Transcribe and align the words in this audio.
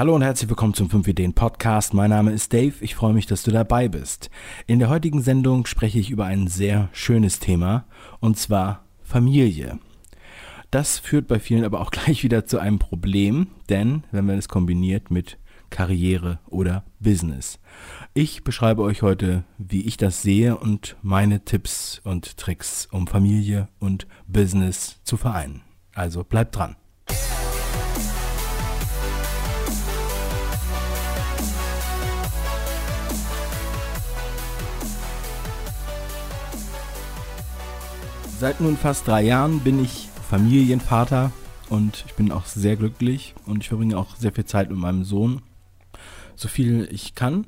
Hallo 0.00 0.14
und 0.14 0.22
herzlich 0.22 0.48
willkommen 0.48 0.72
zum 0.72 0.88
5 0.88 1.08
Ideen 1.08 1.34
Podcast. 1.34 1.92
Mein 1.92 2.08
Name 2.08 2.32
ist 2.32 2.54
Dave. 2.54 2.72
Ich 2.80 2.94
freue 2.94 3.12
mich, 3.12 3.26
dass 3.26 3.42
du 3.42 3.50
dabei 3.50 3.86
bist. 3.86 4.30
In 4.66 4.78
der 4.78 4.88
heutigen 4.88 5.20
Sendung 5.20 5.66
spreche 5.66 5.98
ich 5.98 6.08
über 6.08 6.24
ein 6.24 6.48
sehr 6.48 6.88
schönes 6.92 7.38
Thema 7.38 7.84
und 8.18 8.38
zwar 8.38 8.86
Familie. 9.02 9.78
Das 10.70 10.98
führt 10.98 11.28
bei 11.28 11.38
vielen 11.38 11.64
aber 11.64 11.82
auch 11.82 11.90
gleich 11.90 12.24
wieder 12.24 12.46
zu 12.46 12.58
einem 12.58 12.78
Problem, 12.78 13.48
denn 13.68 14.04
wenn 14.10 14.24
man 14.24 14.38
es 14.38 14.48
kombiniert 14.48 15.10
mit 15.10 15.36
Karriere 15.68 16.38
oder 16.48 16.82
Business. 16.98 17.58
Ich 18.14 18.42
beschreibe 18.42 18.80
euch 18.80 19.02
heute, 19.02 19.44
wie 19.58 19.82
ich 19.82 19.98
das 19.98 20.22
sehe 20.22 20.56
und 20.56 20.96
meine 21.02 21.44
Tipps 21.44 22.00
und 22.04 22.38
Tricks, 22.38 22.88
um 22.90 23.06
Familie 23.06 23.68
und 23.78 24.06
Business 24.26 25.02
zu 25.04 25.18
vereinen. 25.18 25.60
Also 25.92 26.24
bleibt 26.24 26.56
dran. 26.56 26.76
Seit 38.40 38.62
nun 38.62 38.78
fast 38.78 39.06
drei 39.06 39.20
Jahren 39.20 39.60
bin 39.60 39.84
ich 39.84 40.08
Familienvater 40.30 41.30
und 41.68 42.04
ich 42.06 42.14
bin 42.14 42.32
auch 42.32 42.46
sehr 42.46 42.74
glücklich 42.74 43.34
und 43.44 43.62
ich 43.62 43.68
verbringe 43.68 43.98
auch 43.98 44.16
sehr 44.16 44.32
viel 44.32 44.46
Zeit 44.46 44.70
mit 44.70 44.78
meinem 44.78 45.04
Sohn, 45.04 45.42
so 46.36 46.48
viel 46.48 46.88
ich 46.90 47.14
kann. 47.14 47.44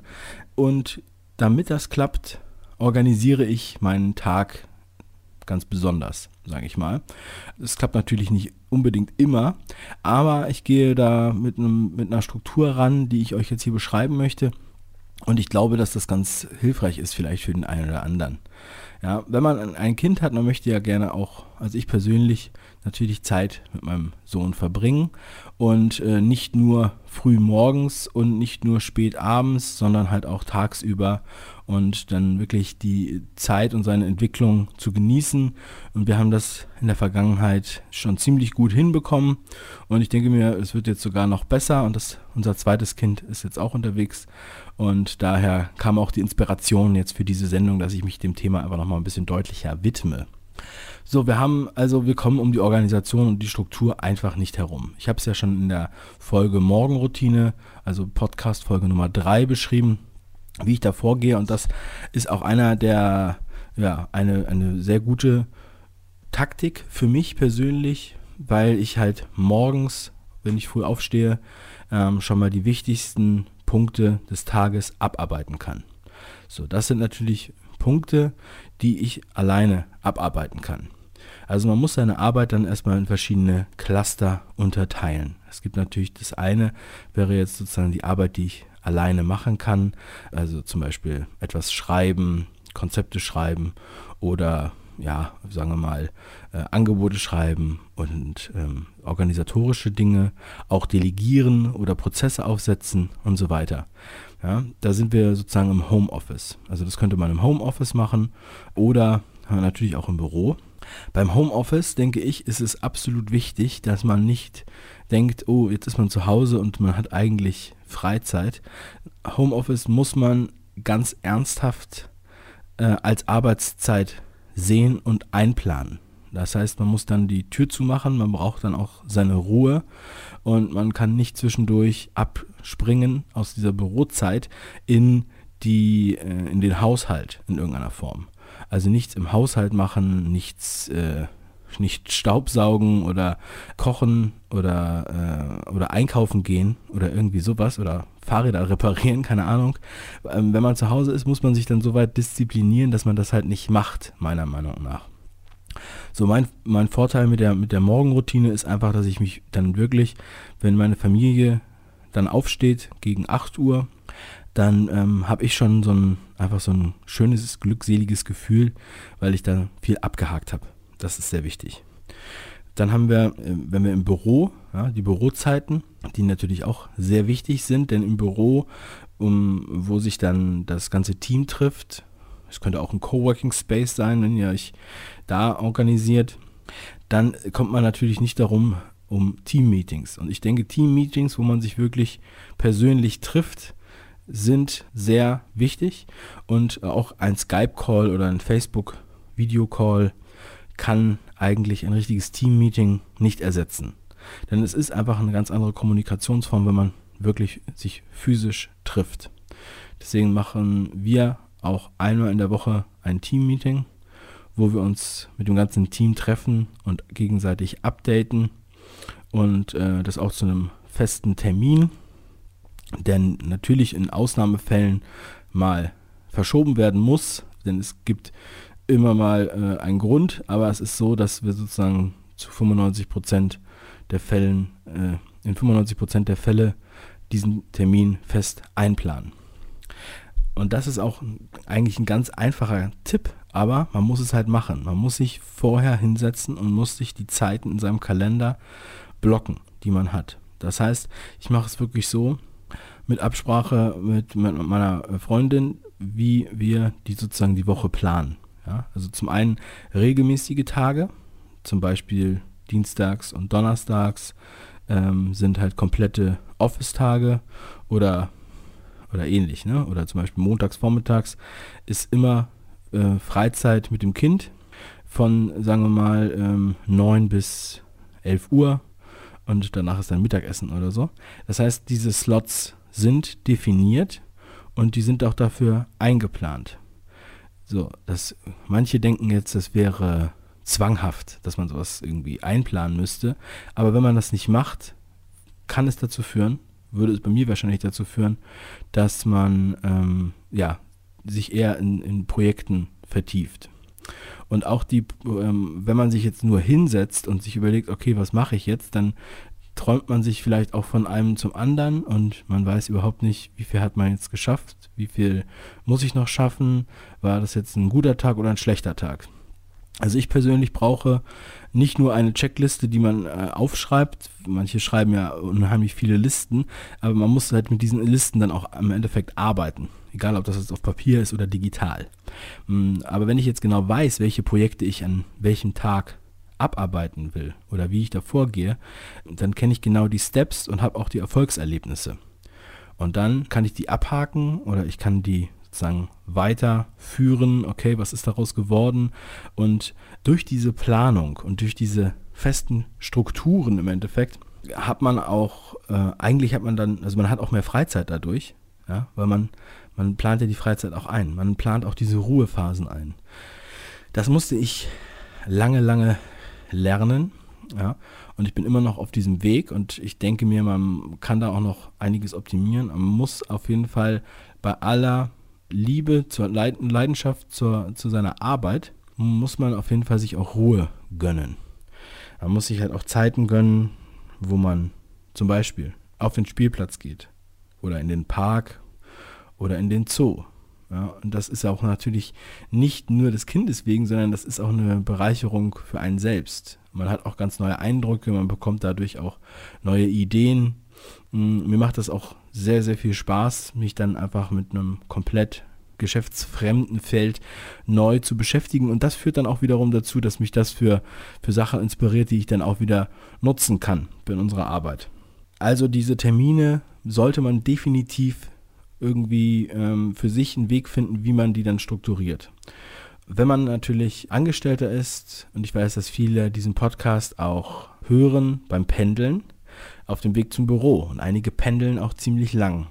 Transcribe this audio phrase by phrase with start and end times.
[0.55, 1.01] Und
[1.39, 2.41] damit das klappt,
[2.77, 4.69] organisiere ich meinen Tag
[5.47, 7.01] ganz besonders, sage ich mal.
[7.59, 9.57] Es klappt natürlich nicht unbedingt immer,
[10.03, 13.73] aber ich gehe da mit, einem, mit einer Struktur ran, die ich euch jetzt hier
[13.73, 14.51] beschreiben möchte.
[15.25, 18.39] Und ich glaube, dass das ganz hilfreich ist, vielleicht für den einen oder anderen.
[19.03, 22.53] Ja, wenn man ein Kind hat, man möchte ja gerne auch, also ich persönlich,
[22.85, 25.11] natürlich Zeit mit meinem Sohn verbringen
[25.57, 31.23] und äh, nicht nur früh morgens und nicht nur spät abends, sondern halt auch tagsüber
[31.67, 35.55] und dann wirklich die Zeit und seine Entwicklung zu genießen.
[35.95, 39.37] Und wir haben das in der Vergangenheit schon ziemlich gut hinbekommen
[39.89, 43.21] und ich denke mir, es wird jetzt sogar noch besser und das, unser zweites Kind
[43.21, 44.27] ist jetzt auch unterwegs
[44.77, 48.65] und daher kam auch die Inspiration jetzt für diese Sendung, dass ich mich dem Thema
[48.65, 50.27] einfach nochmal ein bisschen deutlicher widme.
[51.05, 54.95] So, wir haben also, wir kommen um die Organisation und die Struktur einfach nicht herum.
[54.99, 59.99] Ich habe es ja schon in der Folge Morgenroutine, also Podcast Folge Nummer 3 beschrieben,
[60.65, 61.69] wie ich da vorgehe und das
[62.13, 63.39] ist auch einer der,
[63.77, 65.47] ja, eine, eine sehr gute
[66.31, 71.39] Taktik für mich persönlich, weil ich halt morgens, wenn ich früh aufstehe,
[71.91, 75.85] ähm, schon mal die wichtigsten Punkte des Tages abarbeiten kann.
[76.49, 78.33] So, das sind natürlich Punkte,
[78.81, 80.91] die ich alleine abarbeiten kann.
[81.49, 85.35] Also man muss seine Arbeit dann erstmal in verschiedene Cluster unterteilen.
[85.51, 86.73] Es gibt natürlich das eine,
[87.13, 89.95] wäre jetzt sozusagen die Arbeit, die ich alleine machen kann.
[90.31, 93.75] Also zum Beispiel etwas schreiben, Konzepte schreiben
[94.21, 96.11] oder ja, sagen wir mal,
[96.53, 100.33] äh, Angebote schreiben und ähm, organisatorische Dinge,
[100.69, 103.89] auch delegieren oder Prozesse aufsetzen und so weiter.
[104.43, 106.59] Ja, da sind wir sozusagen im Homeoffice.
[106.69, 108.33] Also das könnte man im Homeoffice machen
[108.75, 110.57] oder natürlich auch im Büro.
[111.13, 114.65] Beim Homeoffice, denke ich, ist es absolut wichtig, dass man nicht
[115.11, 118.63] denkt, oh, jetzt ist man zu Hause und man hat eigentlich Freizeit.
[119.37, 120.51] Homeoffice muss man
[120.83, 122.11] ganz ernsthaft
[122.79, 124.23] äh, als Arbeitszeit
[124.55, 126.01] sehen und einplanen.
[126.33, 129.85] Das heißt, man muss dann die Tür zumachen, man braucht dann auch seine Ruhe
[130.43, 134.49] und man kann nicht zwischendurch abspringen aus dieser Bürozeit
[134.87, 135.27] in
[135.63, 138.29] die äh, in den Haushalt in irgendeiner Form.
[138.71, 141.27] Also nichts im Haushalt machen, nichts äh,
[141.79, 143.39] nicht Staubsaugen oder
[143.77, 149.79] kochen oder, äh, oder einkaufen gehen oder irgendwie sowas oder Fahrräder reparieren, keine Ahnung.
[150.31, 153.17] Ähm, wenn man zu Hause ist, muss man sich dann so weit disziplinieren, dass man
[153.17, 155.09] das halt nicht macht, meiner Meinung nach.
[156.13, 159.77] So, mein, mein Vorteil mit der, mit der Morgenroutine ist einfach, dass ich mich dann
[159.77, 160.15] wirklich,
[160.61, 161.61] wenn meine Familie
[162.13, 163.89] dann aufsteht gegen 8 Uhr,
[164.55, 168.73] dann ähm, habe ich schon so ein, einfach so ein schönes, glückseliges Gefühl,
[169.19, 170.67] weil ich da viel abgehakt habe.
[170.99, 171.83] Das ist sehr wichtig.
[172.75, 175.83] Dann haben wir, äh, wenn wir im Büro, ja, die Bürozeiten,
[176.17, 178.67] die natürlich auch sehr wichtig sind, denn im Büro,
[179.19, 182.05] um, wo sich dann das ganze Team trifft,
[182.53, 184.73] es könnte auch ein Coworking Space sein, wenn ihr euch
[185.27, 186.39] da organisiert,
[187.09, 188.77] dann kommt man natürlich nicht darum,
[189.09, 190.19] um Team-Meetings.
[190.19, 192.21] Und ich denke, Team-Meetings, wo man sich wirklich
[192.59, 193.75] persönlich trifft,
[194.27, 196.07] sind sehr wichtig.
[196.47, 200.13] Und auch ein Skype-Call oder ein Facebook-Video-Call
[200.77, 203.95] kann eigentlich ein richtiges Team-Meeting nicht ersetzen.
[204.51, 209.31] Denn es ist einfach eine ganz andere Kommunikationsform, wenn man wirklich sich physisch trifft.
[210.01, 213.87] Deswegen machen wir auch einmal in der Woche ein Team-Meeting,
[214.57, 218.51] wo wir uns mit dem ganzen Team treffen und gegenseitig updaten
[219.31, 221.91] und äh, das auch zu einem festen Termin.
[222.99, 225.03] Denn natürlich in Ausnahmefällen
[225.51, 225.93] mal
[226.29, 228.33] verschoben werden muss, denn es gibt
[228.87, 233.61] immer mal äh, einen Grund, aber es ist so, dass wir sozusagen zu 95 Prozent
[234.11, 235.17] der Fällen, äh,
[235.49, 236.75] in 95 Prozent der Fälle
[237.31, 239.33] diesen Termin fest einplanen.
[240.55, 241.23] Und das ist auch
[241.67, 244.85] eigentlich ein ganz einfacher Tipp, aber man muss es halt machen.
[244.85, 248.59] Man muss sich vorher hinsetzen und muss sich die Zeiten in seinem Kalender
[249.21, 250.39] blocken, die man hat.
[250.59, 251.09] Das heißt,
[251.41, 252.39] ich mache es wirklich so,
[253.07, 258.37] mit Absprache mit meiner Freundin, wie wir die sozusagen die Woche planen.
[258.67, 259.57] Ja, also zum einen
[259.95, 261.09] regelmäßige Tage,
[261.65, 264.35] zum Beispiel Dienstags und Donnerstags
[264.89, 267.41] ähm, sind halt komplette Office-Tage
[267.89, 268.31] oder,
[269.13, 269.65] oder ähnlich.
[269.65, 269.85] Ne?
[269.87, 271.37] Oder zum Beispiel montags, vormittags
[271.87, 272.49] ist immer
[272.93, 274.51] äh, Freizeit mit dem Kind
[275.05, 277.83] von, sagen wir mal, ähm, 9 bis
[278.23, 278.81] 11 Uhr
[279.47, 281.11] und danach ist dann Mittagessen oder so.
[281.47, 284.23] Das heißt, diese Slots sind definiert
[284.75, 286.79] und die sind auch dafür eingeplant.
[287.65, 288.37] So, dass
[288.69, 290.33] manche denken jetzt, das wäre
[290.63, 293.37] zwanghaft, dass man sowas irgendwie einplanen müsste.
[293.75, 294.95] Aber wenn man das nicht macht,
[295.67, 296.59] kann es dazu führen,
[296.93, 298.39] würde es bei mir wahrscheinlich dazu führen,
[298.93, 300.79] dass man ähm, ja,
[301.25, 303.71] sich eher in, in Projekten vertieft.
[304.49, 308.33] Und auch die, ähm, wenn man sich jetzt nur hinsetzt und sich überlegt, okay, was
[308.33, 309.15] mache ich jetzt, dann
[309.75, 313.65] träumt man sich vielleicht auch von einem zum anderen und man weiß überhaupt nicht, wie
[313.65, 315.45] viel hat man jetzt geschafft, wie viel
[315.85, 316.87] muss ich noch schaffen,
[317.23, 319.29] war das jetzt ein guter Tag oder ein schlechter Tag.
[319.99, 321.23] Also ich persönlich brauche
[321.73, 324.31] nicht nur eine Checkliste, die man äh, aufschreibt.
[324.47, 326.67] Manche schreiben ja unheimlich viele Listen,
[327.01, 329.89] aber man muss halt mit diesen Listen dann auch im Endeffekt arbeiten.
[330.13, 332.09] Egal, ob das jetzt auf Papier ist oder digital.
[332.67, 336.19] Mm, aber wenn ich jetzt genau weiß, welche Projekte ich an welchem Tag
[336.59, 338.79] abarbeiten will oder wie ich da vorgehe,
[339.25, 342.19] dann kenne ich genau die Steps und habe auch die Erfolgserlebnisse.
[342.99, 348.27] Und dann kann ich die abhaken oder ich kann die sozusagen weiterführen, okay, was ist
[348.27, 349.11] daraus geworden?
[349.55, 354.39] Und durch diese Planung und durch diese festen Strukturen im Endeffekt
[354.75, 358.55] hat man auch, äh, eigentlich hat man dann, also man hat auch mehr Freizeit dadurch,
[358.87, 359.49] ja, weil man,
[359.97, 363.15] man plant ja die Freizeit auch ein, man plant auch diese Ruhephasen ein.
[364.13, 364.89] Das musste ich
[365.47, 366.19] lange, lange
[366.71, 367.33] lernen,
[367.75, 367.97] ja,
[368.37, 371.49] und ich bin immer noch auf diesem Weg und ich denke mir, man kann da
[371.49, 372.89] auch noch einiges optimieren.
[372.89, 374.23] Man muss auf jeden Fall
[374.61, 375.31] bei aller
[375.73, 380.89] Liebe, zur Leidenschaft zur, zu seiner Arbeit, muss man auf jeden Fall sich auch Ruhe
[381.19, 381.57] gönnen.
[382.41, 383.91] Man muss sich halt auch Zeiten gönnen,
[384.41, 384.91] wo man
[385.35, 387.29] zum Beispiel auf den Spielplatz geht
[387.81, 388.81] oder in den Park
[389.59, 390.45] oder in den Zoo.
[390.91, 392.35] Ja, und das ist auch natürlich
[392.71, 396.79] nicht nur des Kindes wegen, sondern das ist auch eine Bereicherung für einen selbst.
[396.93, 399.39] Man hat auch ganz neue Eindrücke, man bekommt dadurch auch
[399.83, 400.75] neue Ideen.
[401.31, 405.65] Mm, mir macht das auch sehr, sehr viel Spaß, mich dann einfach mit einem komplett
[405.99, 407.41] geschäftsfremden Feld
[407.87, 408.91] neu zu beschäftigen.
[408.91, 411.03] Und das führt dann auch wiederum dazu, dass mich das für,
[411.43, 413.09] für Sachen inspiriert, die ich dann auch wieder
[413.41, 415.09] nutzen kann in unserer Arbeit.
[415.59, 418.51] Also diese Termine sollte man definitiv
[419.01, 422.51] irgendwie ähm, für sich einen Weg finden, wie man die dann strukturiert.
[423.27, 428.87] Wenn man natürlich Angestellter ist, und ich weiß, dass viele diesen Podcast auch hören beim
[428.87, 429.45] Pendeln,
[430.13, 432.87] auf dem Weg zum Büro und einige pendeln auch ziemlich lang.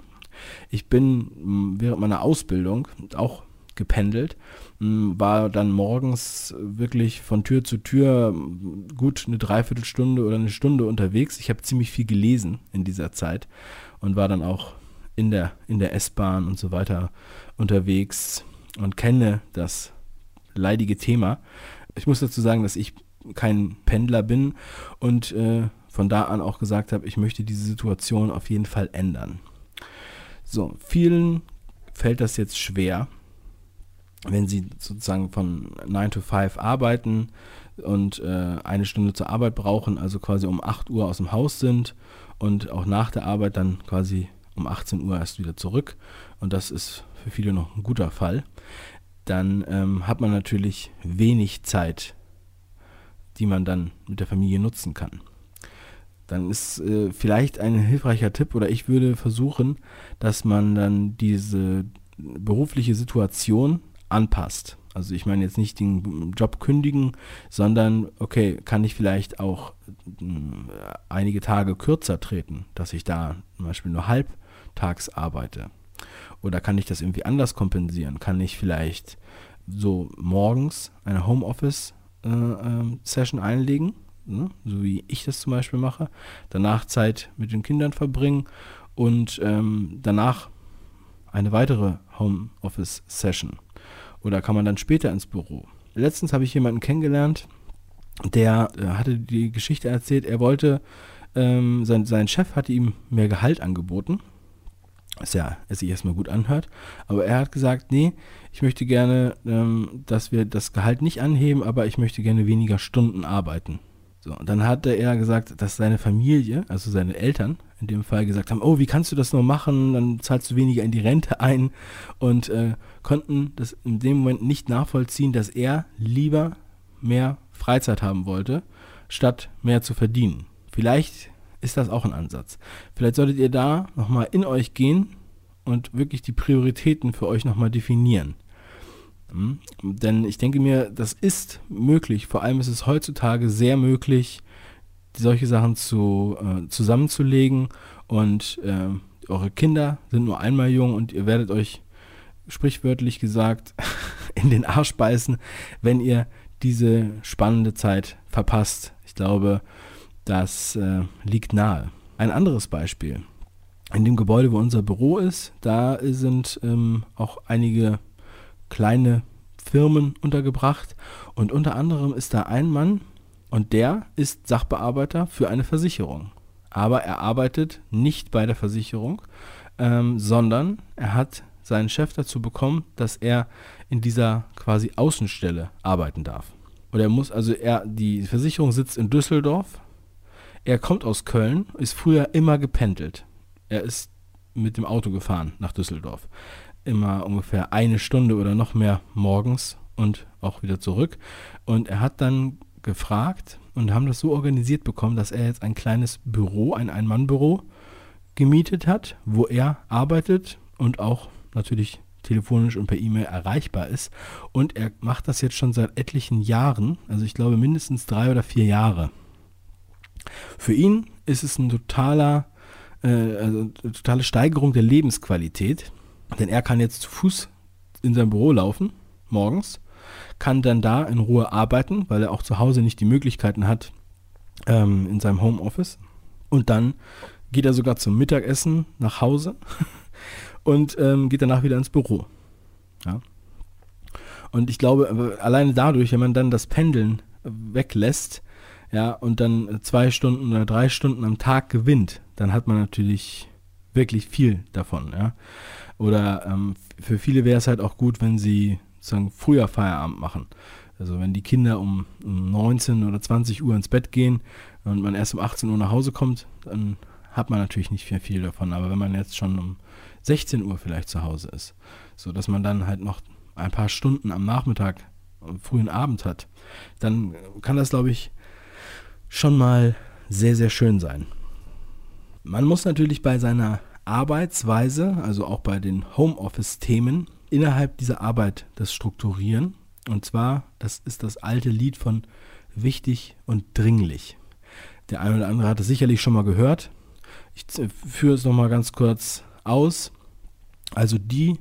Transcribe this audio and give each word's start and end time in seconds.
Ich 0.69 0.88
bin 0.88 1.77
während 1.79 2.00
meiner 2.00 2.21
Ausbildung 2.21 2.88
auch 3.15 3.44
gependelt, 3.75 4.35
war 4.79 5.50
dann 5.50 5.71
morgens 5.71 6.53
wirklich 6.57 7.21
von 7.21 7.44
Tür 7.44 7.63
zu 7.63 7.77
Tür 7.77 8.35
gut 8.95 9.25
eine 9.27 9.38
Dreiviertelstunde 9.38 10.25
oder 10.25 10.35
eine 10.35 10.50
Stunde 10.50 10.85
unterwegs. 10.85 11.39
Ich 11.39 11.50
habe 11.50 11.62
ziemlich 11.62 11.91
viel 11.91 12.06
gelesen 12.06 12.59
in 12.73 12.83
dieser 12.83 13.12
Zeit 13.12 13.47
und 14.00 14.15
war 14.15 14.27
dann 14.27 14.44
auch 14.44 14.73
in 15.15 15.31
der, 15.31 15.53
in 15.68 15.79
der 15.79 15.94
S-Bahn 15.94 16.47
und 16.47 16.59
so 16.59 16.71
weiter 16.71 17.12
unterwegs 17.57 18.44
und 18.79 18.97
kenne 18.97 19.41
das 19.53 19.94
leidige 20.53 20.97
Thema. 20.97 21.39
Ich 21.95 22.07
muss 22.07 22.19
dazu 22.19 22.41
sagen, 22.41 22.63
dass 22.63 22.75
ich 22.75 22.94
kein 23.35 23.77
Pendler 23.85 24.23
bin 24.23 24.56
und 25.00 25.31
äh, 25.31 25.69
von 25.91 26.09
da 26.09 26.23
an 26.23 26.41
auch 26.41 26.57
gesagt 26.57 26.91
habe, 26.91 27.05
ich 27.05 27.17
möchte 27.17 27.43
diese 27.43 27.63
Situation 27.63 28.31
auf 28.31 28.49
jeden 28.49 28.65
Fall 28.65 28.89
ändern. 28.93 29.39
So, 30.43 30.75
vielen 30.79 31.44
fällt 31.94 32.21
das 32.21 32.37
jetzt 32.37 32.57
schwer, 32.57 33.07
wenn 34.27 34.47
sie 34.47 34.69
sozusagen 34.80 35.30
von 35.30 35.71
9 35.85 36.11
to 36.11 36.21
5 36.21 36.57
arbeiten 36.57 37.30
und 37.77 38.19
äh, 38.19 38.57
eine 38.63 38.85
Stunde 38.85 39.13
zur 39.13 39.30
Arbeit 39.30 39.56
brauchen, 39.56 39.97
also 39.97 40.19
quasi 40.19 40.47
um 40.47 40.63
8 40.63 40.89
Uhr 40.89 41.06
aus 41.06 41.18
dem 41.18 41.31
Haus 41.31 41.59
sind 41.59 41.95
und 42.39 42.71
auch 42.71 42.85
nach 42.85 43.11
der 43.11 43.25
Arbeit 43.25 43.57
dann 43.57 43.80
quasi 43.85 44.30
um 44.56 44.68
18 44.68 45.01
Uhr 45.01 45.18
erst 45.18 45.39
wieder 45.39 45.56
zurück. 45.56 45.95
Und 46.39 46.54
das 46.54 46.71
ist 46.71 47.04
für 47.23 47.30
viele 47.30 47.54
noch 47.54 47.75
ein 47.75 47.83
guter 47.83 48.11
Fall 48.11 48.44
dann 49.25 49.63
ähm, 49.68 50.07
hat 50.07 50.21
man 50.21 50.31
natürlich 50.31 50.92
wenig 51.04 51.63
Zeit, 51.63 52.16
die 53.37 53.45
man 53.45 53.66
dann 53.66 53.92
mit 54.07 54.19
der 54.19 54.27
Familie 54.27 54.59
nutzen 54.59 54.94
kann. 54.94 55.21
Dann 56.31 56.50
ist 56.50 56.80
äh, 56.80 57.11
vielleicht 57.11 57.59
ein 57.59 57.78
hilfreicher 57.78 58.31
Tipp 58.31 58.56
oder 58.56 58.69
ich 58.69 58.88
würde 58.88 59.18
versuchen, 59.18 59.76
dass 60.19 60.45
man 60.45 60.76
dann 60.76 61.18
diese 61.18 61.83
berufliche 62.18 62.95
Situation 62.95 63.81
anpasst. 64.07 64.78
Also 64.94 65.14
ich 65.14 65.26
meine 65.26 65.44
jetzt 65.44 65.57
nicht 65.57 65.81
den 65.81 66.31
Job 66.38 66.61
kündigen, 66.61 67.11
sondern 67.50 68.11
okay, 68.18 68.61
kann 68.64 68.85
ich 68.85 68.95
vielleicht 68.95 69.42
auch 69.42 69.73
äh, 70.21 70.23
einige 71.09 71.42
Tage 71.42 71.76
kürzer 71.76 72.21
treten, 72.21 72.66
dass 72.76 72.94
ich 72.94 73.04
da 73.04 73.35
zum 73.57 73.66
Beispiel 73.66 73.92
nur 73.92 74.07
halbtags 74.07 75.09
arbeite 75.09 75.69
oder 76.42 76.61
kann 76.61 76.78
ich 76.78 76.85
das 76.85 77.02
irgendwie 77.02 77.26
anders 77.26 77.56
kompensieren? 77.56 78.21
Kann 78.21 78.40
ich 78.40 78.57
vielleicht 78.57 79.18
so 79.68 80.09
morgens 80.16 80.94
eine 81.04 81.28
Homeoffice-Session 81.28 83.40
äh, 83.40 83.44
äh, 83.44 83.45
einlegen, 83.45 83.95
ne? 84.31 84.50
so 84.66 84.83
wie 84.83 85.04
ich 85.07 85.23
das 85.23 85.40
zum 85.42 85.52
Beispiel 85.52 85.80
mache, 85.80 86.09
danach 86.50 86.85
Zeit 86.85 87.31
mit 87.38 87.52
den 87.52 87.64
Kindern 87.64 87.94
verbringen 87.94 88.45
und 88.95 89.40
ähm, 89.44 90.00
danach 90.02 90.50
eine 91.31 91.52
weitere 91.52 91.95
Homeoffice-Session? 92.19 93.57
Oder 94.21 94.42
kann 94.42 94.56
man 94.56 94.66
dann 94.66 94.78
später 94.78 95.11
ins 95.11 95.26
Büro? 95.26 95.66
Letztens 95.94 96.33
habe 96.33 96.44
ich 96.44 96.54
jemanden 96.54 96.80
kennengelernt, 96.80 97.47
der 98.33 98.69
äh, 98.78 98.85
hatte 98.88 99.18
die 99.18 99.52
Geschichte 99.52 99.90
erzählt, 99.90 100.26
er 100.26 100.40
wollte, 100.40 100.81
ähm, 101.35 101.85
sein, 101.85 102.06
sein 102.06 102.28
Chef 102.28 102.56
hatte 102.56 102.73
ihm 102.73 102.94
mehr 103.09 103.30
Gehalt 103.30 103.61
angeboten 103.61 104.19
was 105.21 105.33
ja 105.33 105.57
es 105.69 105.80
sich 105.80 105.90
erstmal 105.90 106.14
gut 106.14 106.30
anhört. 106.30 106.68
Aber 107.07 107.26
er 107.26 107.40
hat 107.40 107.52
gesagt, 107.52 107.92
nee, 107.92 108.14
ich 108.52 108.61
möchte 108.61 108.85
gerne, 108.85 109.35
ähm, 109.45 110.04
dass 110.06 110.31
wir 110.31 110.45
das 110.45 110.73
Gehalt 110.73 111.02
nicht 111.02 111.21
anheben, 111.21 111.64
aber 111.64 111.85
ich 111.85 111.97
möchte 111.97 112.23
gerne 112.23 112.47
weniger 112.47 112.80
Stunden 112.80 113.23
arbeiten. 113.23 113.80
So, 114.23 114.37
und 114.37 114.47
dann 114.47 114.63
hatte 114.63 114.92
er 114.92 115.18
gesagt, 115.18 115.61
dass 115.61 115.78
seine 115.78 115.97
Familie, 115.97 116.63
also 116.68 116.92
seine 116.92 117.16
Eltern 117.16 117.57
in 117.81 117.87
dem 117.87 118.04
Fall 118.04 118.28
gesagt 118.28 118.51
haben, 118.51 118.61
oh, 118.61 118.78
wie 118.78 118.85
kannst 118.85 119.11
du 119.11 119.16
das 119.16 119.33
nur 119.33 119.42
machen? 119.42 119.94
Dann 119.94 120.19
zahlst 120.19 120.51
du 120.51 120.56
weniger 120.56 120.83
in 120.83 120.92
die 120.92 120.99
Rente 120.99 121.42
ein 121.42 121.71
und 122.19 122.47
äh, 122.49 122.75
konnten 123.01 123.54
das 123.56 123.75
in 123.83 123.97
dem 123.97 124.18
Moment 124.18 124.44
nicht 124.44 124.69
nachvollziehen, 124.69 125.33
dass 125.33 125.49
er 125.49 125.85
lieber 125.97 126.56
mehr 127.01 127.40
Freizeit 127.51 128.04
haben 128.04 128.28
wollte, 128.28 128.61
statt 129.07 129.49
mehr 129.63 129.81
zu 129.81 129.95
verdienen. 129.95 130.45
Vielleicht 130.71 131.31
ist 131.59 131.78
das 131.78 131.90
auch 131.90 132.06
ein 132.06 132.13
Ansatz. 132.13 132.59
Vielleicht 132.95 133.16
solltet 133.16 133.40
ihr 133.40 133.49
da 133.49 133.87
nochmal 133.95 134.28
in 134.31 134.45
euch 134.45 134.75
gehen 134.75 135.16
und 135.66 135.94
wirklich 135.95 136.21
die 136.21 136.31
Prioritäten 136.31 137.13
für 137.13 137.28
euch 137.28 137.44
nochmal 137.44 137.71
definieren. 137.71 138.35
Hm? 139.31 139.59
Denn 139.81 140.26
ich 140.26 140.38
denke 140.38 140.59
mir, 140.59 140.90
das 140.90 141.14
ist 141.14 141.61
möglich. 141.69 142.28
Vor 142.28 142.44
allem 142.44 142.59
ist 142.59 142.68
es 142.68 142.85
heutzutage 142.85 143.50
sehr 143.50 143.78
möglich, 143.78 144.42
solche 145.16 145.47
Sachen 145.47 145.76
zu, 145.76 146.38
äh, 146.40 146.68
zusammenzulegen. 146.68 147.69
Und 148.07 148.59
äh, 148.64 148.90
eure 149.30 149.52
Kinder 149.52 149.97
sind 150.09 150.26
nur 150.26 150.40
einmal 150.40 150.69
jung 150.69 150.94
und 150.94 151.14
ihr 151.14 151.26
werdet 151.26 151.52
euch 151.52 151.81
sprichwörtlich 152.47 153.19
gesagt 153.19 153.73
in 154.35 154.50
den 154.50 154.66
Arsch 154.66 154.95
beißen, 154.95 155.38
wenn 155.81 156.00
ihr 156.00 156.28
diese 156.64 157.11
spannende 157.23 157.73
Zeit 157.73 158.18
verpasst. 158.28 158.94
Ich 159.06 159.16
glaube, 159.16 159.61
das 160.26 160.76
äh, 160.76 161.02
liegt 161.23 161.54
nahe. 161.54 161.92
Ein 162.18 162.31
anderes 162.31 162.68
Beispiel. 162.68 163.23
In 163.94 164.06
dem 164.06 164.16
Gebäude, 164.16 164.52
wo 164.52 164.57
unser 164.57 164.81
Büro 164.81 165.18
ist, 165.18 165.54
da 165.61 165.97
sind 166.02 166.59
ähm, 166.64 167.04
auch 167.16 167.40
einige 167.45 168.00
kleine 168.71 169.21
Firmen 169.63 170.16
untergebracht 170.21 170.95
und 171.35 171.51
unter 171.51 171.75
anderem 171.75 172.13
ist 172.13 172.33
da 172.33 172.44
ein 172.44 172.68
Mann 172.68 173.01
und 173.51 173.73
der 173.73 174.07
ist 174.16 174.47
Sachbearbeiter 174.47 175.28
für 175.28 175.49
eine 175.49 175.63
Versicherung. 175.63 176.31
Aber 176.71 177.04
er 177.04 177.19
arbeitet 177.19 177.81
nicht 177.92 178.31
bei 178.31 178.47
der 178.47 178.56
Versicherung, 178.56 179.21
ähm, 179.78 180.18
sondern 180.18 180.80
er 180.95 181.13
hat 181.13 181.44
seinen 181.61 181.90
Chef 181.90 182.13
dazu 182.13 182.42
bekommen, 182.42 182.85
dass 182.95 183.18
er 183.18 183.47
in 183.90 184.01
dieser 184.01 184.45
quasi 184.56 184.92
Außenstelle 184.95 185.69
arbeiten 185.83 186.23
darf. 186.23 186.54
Und 186.92 186.99
er 186.99 187.09
muss, 187.09 187.31
also 187.31 187.54
er, 187.54 187.83
die 187.85 188.23
Versicherung 188.23 188.71
sitzt 188.71 188.97
in 188.97 189.09
Düsseldorf. 189.09 189.80
Er 190.63 190.80
kommt 190.80 191.06
aus 191.06 191.25
Köln, 191.25 191.68
ist 191.78 191.94
früher 191.94 192.33
immer 192.33 192.57
gependelt. 192.57 193.25
Er 193.69 193.81
ist 193.81 194.11
mit 194.54 194.78
dem 194.78 194.85
Auto 194.85 195.11
gefahren 195.11 195.54
nach 195.59 195.71
Düsseldorf. 195.71 196.28
Immer 196.83 197.26
ungefähr 197.26 197.73
eine 197.73 198.00
Stunde 198.00 198.35
oder 198.35 198.56
noch 198.56 198.73
mehr 198.73 199.02
morgens 199.14 199.78
und 199.95 200.26
auch 200.40 200.64
wieder 200.64 200.80
zurück. 200.80 201.18
Und 201.66 201.88
er 201.88 202.00
hat 202.00 202.21
dann 202.21 202.57
gefragt 202.81 203.59
und 203.76 203.94
haben 203.94 204.07
das 204.07 204.19
so 204.19 204.31
organisiert 204.31 204.83
bekommen, 204.83 205.16
dass 205.16 205.31
er 205.31 205.45
jetzt 205.45 205.61
ein 205.61 205.76
kleines 205.76 206.19
Büro, 206.26 206.73
ein 206.73 206.90
Ein-Mann-Büro 206.90 207.61
gemietet 208.35 208.88
hat, 208.88 209.18
wo 209.26 209.45
er 209.45 209.78
arbeitet 209.88 210.57
und 210.78 211.00
auch 211.00 211.30
natürlich 211.54 212.02
telefonisch 212.23 212.78
und 212.78 212.88
per 212.88 212.97
E-Mail 212.97 213.26
erreichbar 213.26 213.88
ist. 213.88 214.11
Und 214.52 214.76
er 214.76 214.92
macht 215.00 215.28
das 215.28 215.42
jetzt 215.42 215.56
schon 215.56 215.73
seit 215.73 215.97
etlichen 216.00 216.42
Jahren, 216.42 216.97
also 217.07 217.26
ich 217.26 217.33
glaube 217.33 217.57
mindestens 217.57 218.06
drei 218.06 218.31
oder 218.31 218.44
vier 218.44 218.66
Jahre. 218.66 219.11
Für 220.57 220.73
ihn 220.73 221.07
ist 221.26 221.44
es 221.44 221.57
ein 221.57 221.69
totaler 221.69 222.45
äh, 223.04 223.35
also 223.38 223.66
totale 223.66 224.23
Steigerung 224.23 224.73
der 224.73 224.83
Lebensqualität. 224.83 225.92
Denn 226.40 226.50
er 226.50 226.61
kann 226.61 226.80
jetzt 226.80 227.02
zu 227.02 227.09
Fuß 227.09 227.50
in 228.02 228.14
sein 228.14 228.30
Büro 228.30 228.52
laufen, 228.52 228.94
morgens, 229.30 229.80
kann 230.40 230.61
dann 230.61 230.81
da 230.81 231.04
in 231.04 231.19
Ruhe 231.19 231.52
arbeiten, 231.52 232.06
weil 232.09 232.23
er 232.23 232.31
auch 232.31 232.42
zu 232.42 232.59
Hause 232.59 232.81
nicht 232.81 233.00
die 233.00 233.06
Möglichkeiten 233.06 233.68
hat, 233.68 233.92
ähm, 234.68 235.07
in 235.07 235.19
seinem 235.19 235.42
Homeoffice. 235.42 236.00
Und 236.50 236.69
dann 236.69 236.95
geht 237.52 237.66
er 237.66 237.73
sogar 237.73 237.95
zum 237.95 238.18
Mittagessen 238.18 238.85
nach 238.97 239.21
Hause 239.21 239.56
und 240.64 240.97
ähm, 241.00 241.30
geht 241.30 241.42
danach 241.42 241.64
wieder 241.64 241.78
ins 241.78 241.90
Büro. 241.90 242.26
Ja. 243.06 243.21
Und 244.52 244.69
ich 244.69 244.78
glaube, 244.78 245.38
alleine 245.42 245.73
dadurch, 245.73 246.11
wenn 246.11 246.19
man 246.19 246.33
dann 246.33 246.52
das 246.52 246.68
Pendeln 246.68 247.21
weglässt, 247.44 248.44
ja, 248.92 249.11
und 249.11 249.40
dann 249.40 249.80
zwei 249.83 250.11
Stunden 250.11 250.52
oder 250.52 250.66
drei 250.66 250.90
Stunden 250.90 251.23
am 251.23 251.38
Tag 251.38 251.69
gewinnt, 251.69 252.21
dann 252.35 252.52
hat 252.52 252.68
man 252.68 252.78
natürlich 252.78 253.50
wirklich 253.94 254.28
viel 254.28 254.64
davon, 254.74 255.12
ja. 255.14 255.33
Oder 255.98 256.45
ähm, 256.45 256.76
für 257.00 257.19
viele 257.19 257.45
wäre 257.45 257.57
es 257.57 257.68
halt 257.68 257.80
auch 257.80 257.98
gut, 257.98 258.21
wenn 258.21 258.38
sie 258.38 258.80
sozusagen 259.00 259.31
früher 259.31 259.68
Feierabend 259.68 260.19
machen. 260.19 260.48
Also 261.00 261.19
wenn 261.19 261.33
die 261.33 261.42
Kinder 261.42 261.80
um, 261.80 262.06
um 262.24 262.52
19 262.52 263.07
oder 263.07 263.19
20 263.19 263.64
Uhr 263.64 263.76
ins 263.76 263.88
Bett 263.88 264.12
gehen 264.12 264.42
und 264.83 265.02
man 265.02 265.16
erst 265.16 265.33
um 265.33 265.40
18 265.40 265.69
Uhr 265.69 265.78
nach 265.78 265.92
Hause 265.92 266.12
kommt, 266.12 266.48
dann 266.64 266.98
hat 267.31 267.50
man 267.50 267.60
natürlich 267.60 267.92
nicht 267.92 268.06
viel, 268.06 268.19
viel 268.19 268.42
davon. 268.44 268.71
Aber 268.74 268.90
wenn 268.90 269.00
man 269.00 269.16
jetzt 269.16 269.36
schon 269.36 269.57
um 269.57 269.78
16 270.21 270.64
Uhr 270.64 270.78
vielleicht 270.78 271.10
zu 271.10 271.24
Hause 271.24 271.50
ist, 271.50 271.74
so 272.16 272.31
dass 272.31 272.48
man 272.48 272.62
dann 272.62 272.86
halt 272.86 273.02
noch 273.02 273.21
ein 273.56 273.71
paar 273.71 273.90
Stunden 273.90 274.31
am 274.31 274.45
Nachmittag, 274.45 275.04
am 275.40 275.60
frühen 275.60 275.90
Abend 275.90 276.24
hat, 276.26 276.48
dann 277.00 277.36
kann 277.62 277.78
das, 277.78 277.90
glaube 277.90 278.12
ich, 278.12 278.31
schon 279.28 279.57
mal 279.57 279.95
sehr, 280.30 280.56
sehr 280.56 280.69
schön 280.69 281.00
sein. 281.00 281.26
Man 282.44 282.66
muss 282.66 282.86
natürlich 282.86 283.21
bei 283.21 283.38
seiner 283.38 283.81
Arbeitsweise, 284.04 285.18
also 285.21 285.45
auch 285.45 285.60
bei 285.60 285.80
den 285.80 286.18
Homeoffice-Themen, 286.18 287.28
innerhalb 287.50 287.98
dieser 287.98 288.21
Arbeit 288.21 288.66
das 288.76 288.92
strukturieren. 288.94 289.76
Und 290.10 290.26
zwar, 290.26 290.64
das 290.80 291.02
ist 291.06 291.21
das 291.24 291.38
alte 291.38 291.69
Lied 291.69 291.98
von 291.98 292.24
wichtig 292.74 293.36
und 293.45 293.66
dringlich. 293.74 294.38
Der 295.10 295.21
eine 295.21 295.36
oder 295.36 295.48
andere 295.48 295.68
hat 295.68 295.80
es 295.80 295.88
sicherlich 295.88 296.21
schon 296.21 296.33
mal 296.33 296.44
gehört. 296.44 296.90
Ich 297.54 297.66
führe 298.07 298.33
es 298.33 298.45
nochmal 298.45 298.69
ganz 298.69 298.92
kurz 298.92 299.44
aus. 299.64 300.12
Also 300.95 301.18
die 301.19 301.60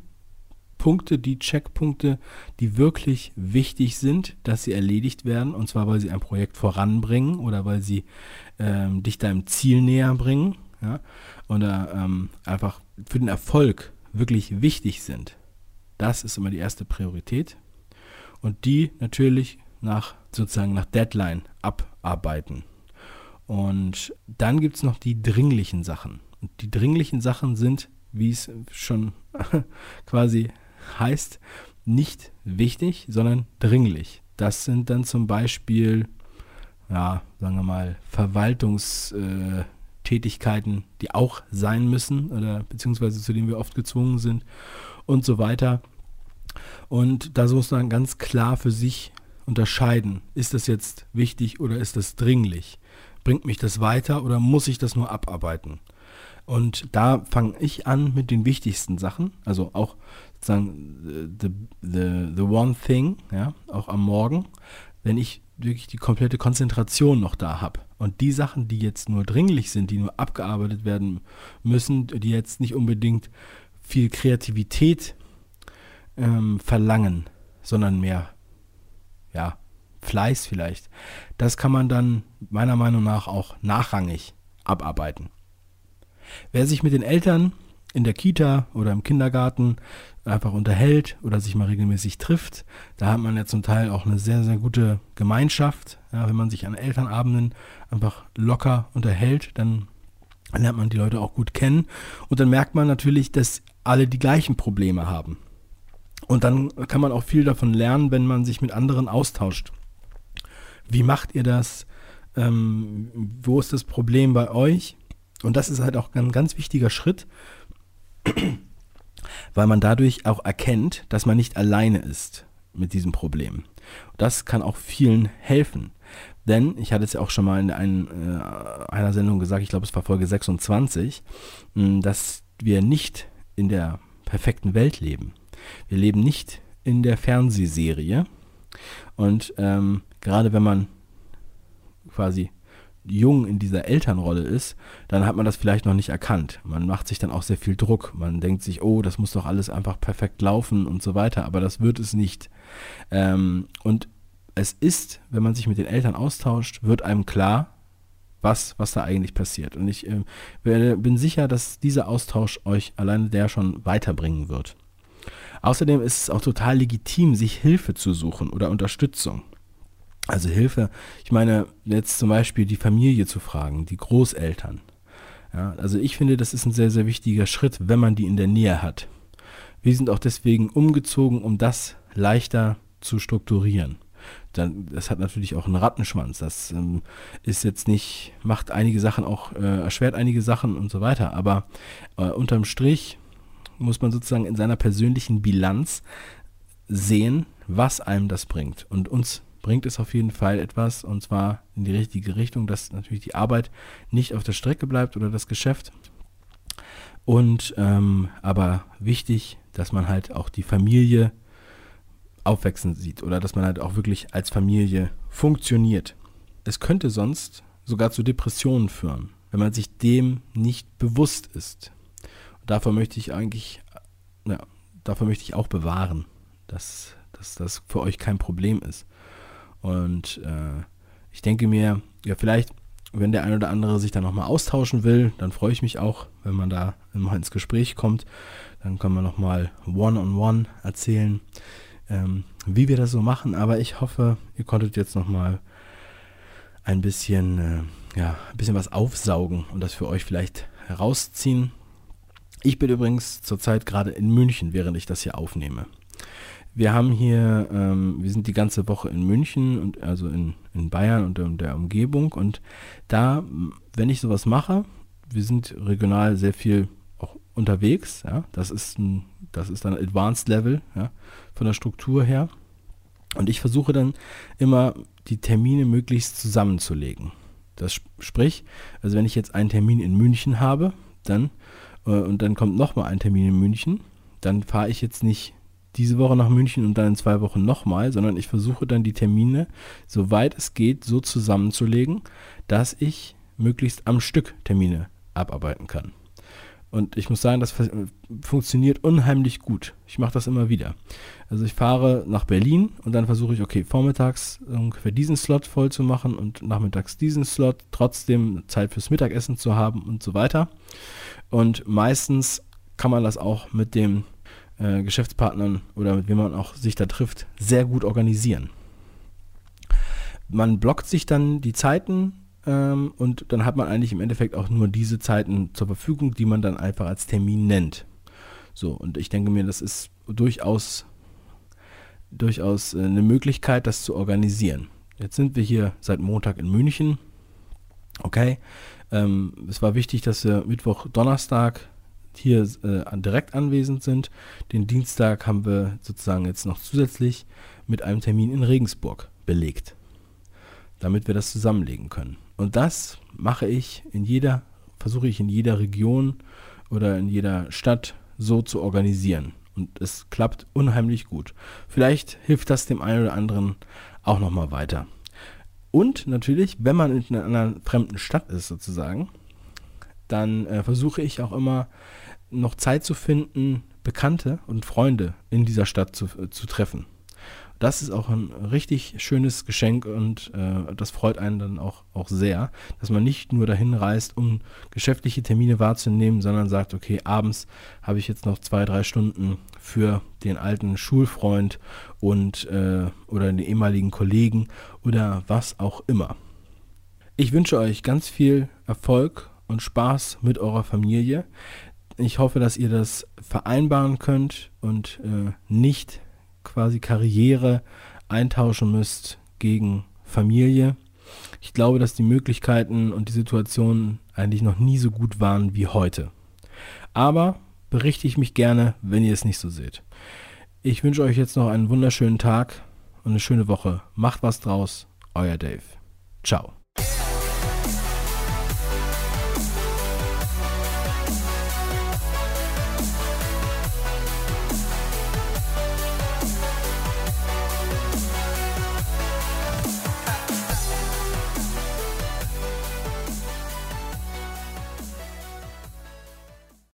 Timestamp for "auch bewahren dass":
225.54-227.14